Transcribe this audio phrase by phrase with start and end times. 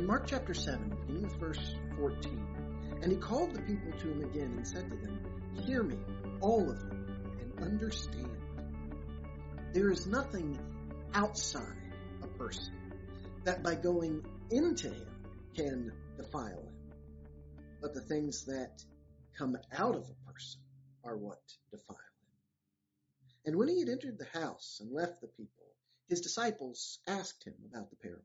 [0.00, 2.46] In Mark chapter 7, beginning with verse 14,
[3.02, 5.20] and he called the people to him again and said to them,
[5.66, 5.98] Hear me,
[6.40, 7.06] all of you,
[7.38, 8.34] and understand.
[9.74, 10.58] There is nothing
[11.12, 11.92] outside
[12.22, 12.72] a person
[13.44, 15.10] that by going into him
[15.54, 16.94] can defile him.
[17.82, 18.82] But the things that
[19.36, 20.62] come out of a person
[21.04, 22.38] are what defile him.
[23.44, 25.66] And when he had entered the house and left the people,
[26.08, 28.24] his disciples asked him about the parable.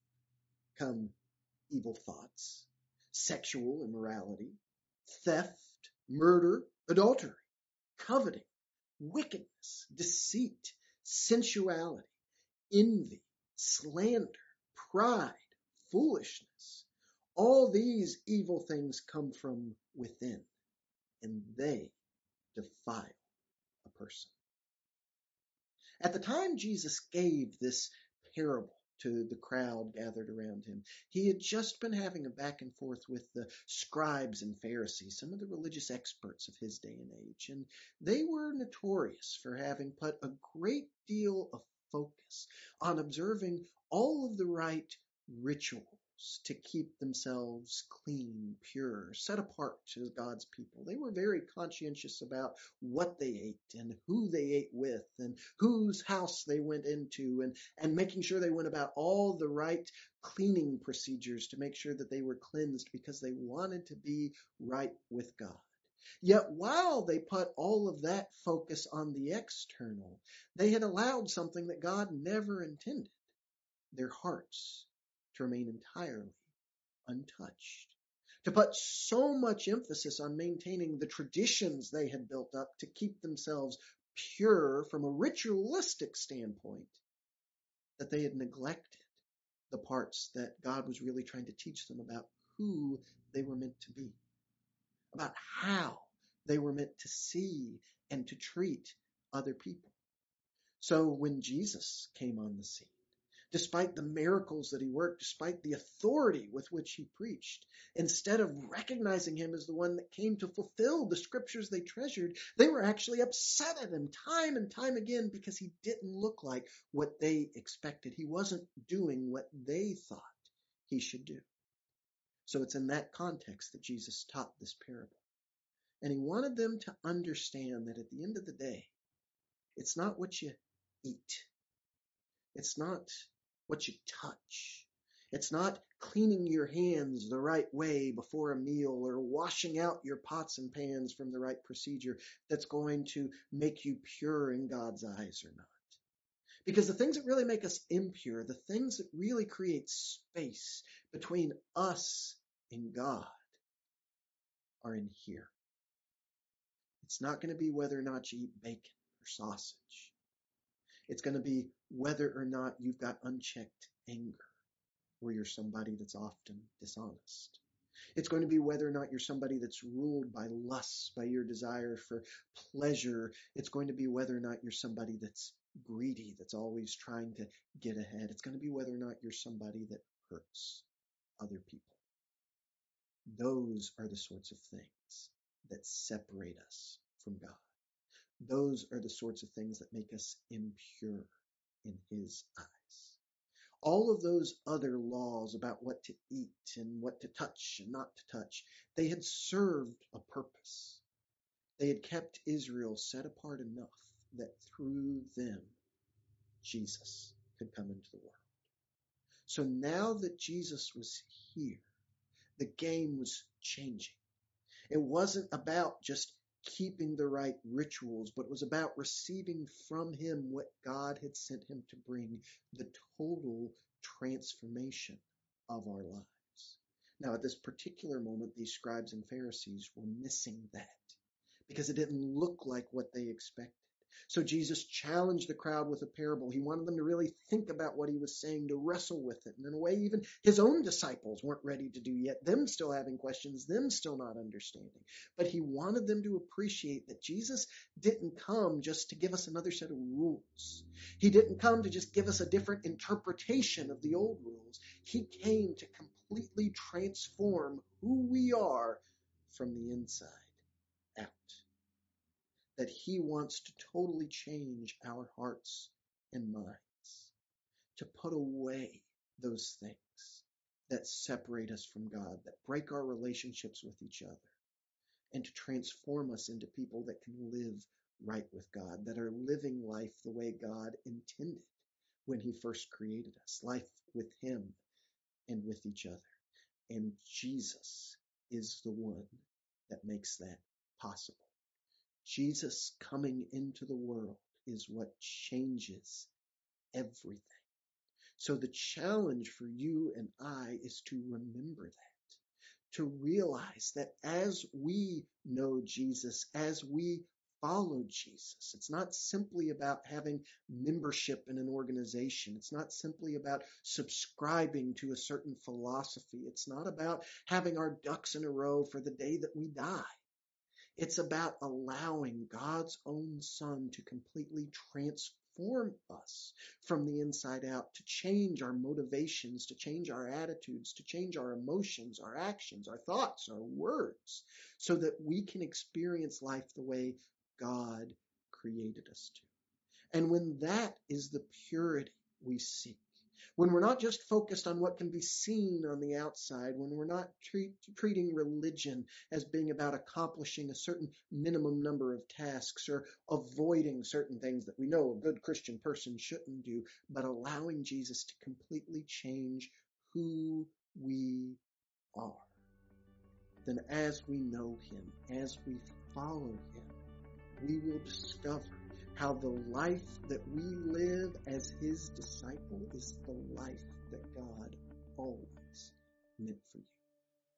[0.81, 1.09] come
[1.69, 2.65] evil thoughts,
[3.11, 4.51] sexual immorality,
[5.23, 7.31] theft, murder, adultery,
[7.99, 8.41] coveting,
[8.99, 10.73] wickedness, deceit,
[11.03, 12.07] sensuality,
[12.73, 13.21] envy,
[13.55, 14.27] slander,
[14.91, 15.31] pride,
[15.91, 16.85] foolishness.
[17.35, 20.41] All these evil things come from within,
[21.21, 21.91] and they
[22.55, 23.05] defile
[23.85, 24.29] a person.
[26.01, 27.91] At the time Jesus gave this
[28.35, 32.73] parable to the crowd gathered around him, he had just been having a back and
[32.75, 37.11] forth with the scribes and Pharisees, some of the religious experts of his day and
[37.27, 37.65] age, and
[37.99, 42.47] they were notorious for having put a great deal of focus
[42.79, 44.95] on observing all of the right
[45.41, 46.00] rituals
[46.43, 50.83] to keep themselves clean, pure, set apart to God's people.
[50.83, 56.03] They were very conscientious about what they ate and who they ate with and whose
[56.03, 59.89] house they went into and, and making sure they went about all the right
[60.21, 64.93] cleaning procedures to make sure that they were cleansed because they wanted to be right
[65.09, 65.57] with God.
[66.21, 70.19] Yet while they put all of that focus on the external,
[70.55, 73.09] they had allowed something that God never intended
[73.93, 74.85] their hearts
[75.35, 76.33] to remain entirely
[77.07, 77.95] untouched.
[78.45, 83.21] To put so much emphasis on maintaining the traditions they had built up to keep
[83.21, 83.77] themselves
[84.35, 86.87] pure from a ritualistic standpoint
[87.99, 89.01] that they had neglected
[89.71, 92.25] the parts that God was really trying to teach them about
[92.57, 92.99] who
[93.33, 94.11] they were meant to be,
[95.13, 95.99] about how
[96.47, 98.93] they were meant to see and to treat
[99.33, 99.89] other people.
[100.79, 102.87] So when Jesus came on the scene,
[103.51, 107.65] despite the miracles that he worked, despite the authority with which he preached.
[107.95, 112.37] Instead of recognizing him as the one that came to fulfill the scriptures they treasured,
[112.57, 116.67] they were actually upset at him time and time again because he didn't look like
[116.91, 118.13] what they expected.
[118.15, 120.21] He wasn't doing what they thought
[120.89, 121.39] he should do.
[122.45, 125.15] So it's in that context that Jesus taught this parable.
[126.01, 128.87] And he wanted them to understand that at the end of the day,
[129.77, 130.51] it's not what you
[131.03, 131.45] eat.
[132.55, 133.09] It's not
[133.71, 134.85] what you touch.
[135.31, 140.17] It's not cleaning your hands the right way before a meal or washing out your
[140.17, 142.17] pots and pans from the right procedure
[142.49, 145.67] that's going to make you pure in God's eyes or not.
[146.65, 150.83] Because the things that really make us impure, the things that really create space
[151.13, 152.35] between us
[152.73, 153.25] and God,
[154.83, 155.47] are in here.
[157.05, 160.10] It's not going to be whether or not you eat bacon or sausage.
[161.09, 164.45] It's going to be whether or not you've got unchecked anger
[165.21, 167.59] or you're somebody that's often dishonest.
[168.15, 171.43] It's going to be whether or not you're somebody that's ruled by lust, by your
[171.43, 172.23] desire for
[172.73, 173.31] pleasure.
[173.55, 175.53] It's going to be whether or not you're somebody that's
[175.83, 177.47] greedy, that's always trying to
[177.81, 178.29] get ahead.
[178.29, 180.83] It's going to be whether or not you're somebody that hurts
[181.39, 181.97] other people.
[183.37, 185.29] Those are the sorts of things
[185.69, 187.51] that separate us from God.
[188.47, 191.25] Those are the sorts of things that make us impure
[191.85, 193.17] in His eyes.
[193.81, 198.09] All of those other laws about what to eat and what to touch and not
[198.17, 198.63] to touch,
[198.95, 201.01] they had served a purpose.
[201.79, 203.89] They had kept Israel set apart enough
[204.37, 205.61] that through them,
[206.63, 208.35] Jesus could come into the world.
[209.47, 211.23] So now that Jesus was
[211.53, 211.81] here,
[212.57, 214.13] the game was changing.
[214.89, 216.33] It wasn't about just
[216.65, 221.83] keeping the right rituals, but was about receiving from him what God had sent him
[221.89, 222.39] to bring
[222.73, 222.87] the
[223.17, 223.71] total
[224.03, 225.17] transformation
[225.69, 226.77] of our lives.
[227.19, 230.87] Now, at this particular moment, these scribes and Pharisees were missing that
[231.67, 233.80] because it didn't look like what they expected.
[234.27, 236.49] So Jesus challenged the crowd with a parable.
[236.49, 239.55] He wanted them to really think about what he was saying, to wrestle with it.
[239.57, 242.91] And in a way, even his own disciples weren't ready to do yet, them still
[242.91, 245.03] having questions, them still not understanding.
[245.37, 247.67] But he wanted them to appreciate that Jesus
[247.99, 250.83] didn't come just to give us another set of rules.
[251.19, 254.79] He didn't come to just give us a different interpretation of the old rules.
[255.03, 258.99] He came to completely transform who we are
[259.51, 260.27] from the inside
[261.19, 261.27] out
[262.77, 265.89] that He wants to totally change our hearts
[266.33, 267.31] and minds,
[267.97, 269.01] to put away
[269.41, 270.43] those things
[270.89, 274.37] that separate us from God, that break our relationships with each other,
[275.33, 277.85] and to transform us into people that can live
[278.23, 281.63] right with God, that are living life the way God intended
[282.25, 284.63] when He first created us, life with Him
[285.49, 286.19] and with each other.
[286.89, 288.17] And Jesus
[288.51, 289.25] is the one
[289.89, 290.59] that makes that
[291.01, 291.37] possible.
[292.25, 294.37] Jesus coming into the world
[294.67, 296.27] is what changes
[296.93, 297.41] everything.
[298.37, 302.35] So the challenge for you and I is to remember that,
[302.93, 307.23] to realize that as we know Jesus, as we
[307.61, 312.55] follow Jesus, it's not simply about having membership in an organization.
[312.57, 316.39] It's not simply about subscribing to a certain philosophy.
[316.47, 320.01] It's not about having our ducks in a row for the day that we die.
[320.97, 326.53] It's about allowing God's own Son to completely transform us
[326.85, 331.53] from the inside out, to change our motivations, to change our attitudes, to change our
[331.53, 334.43] emotions, our actions, our thoughts, our words,
[334.77, 337.15] so that we can experience life the way
[337.59, 338.13] God
[338.51, 339.41] created us to.
[340.17, 342.11] And when that is the purity
[342.43, 342.99] we seek,
[343.55, 347.05] when we're not just focused on what can be seen on the outside, when we're
[347.05, 353.05] not treat, treating religion as being about accomplishing a certain minimum number of tasks or
[353.29, 358.23] avoiding certain things that we know a good Christian person shouldn't do, but allowing Jesus
[358.23, 359.69] to completely change
[360.13, 360.65] who
[360.99, 361.55] we
[362.15, 362.33] are,
[363.65, 365.79] then as we know him, as we
[366.13, 366.83] follow him,
[367.67, 368.80] we will discover
[369.15, 374.75] how the life that we live as his disciple is the life that God
[375.17, 375.91] always
[376.39, 377.00] meant for you.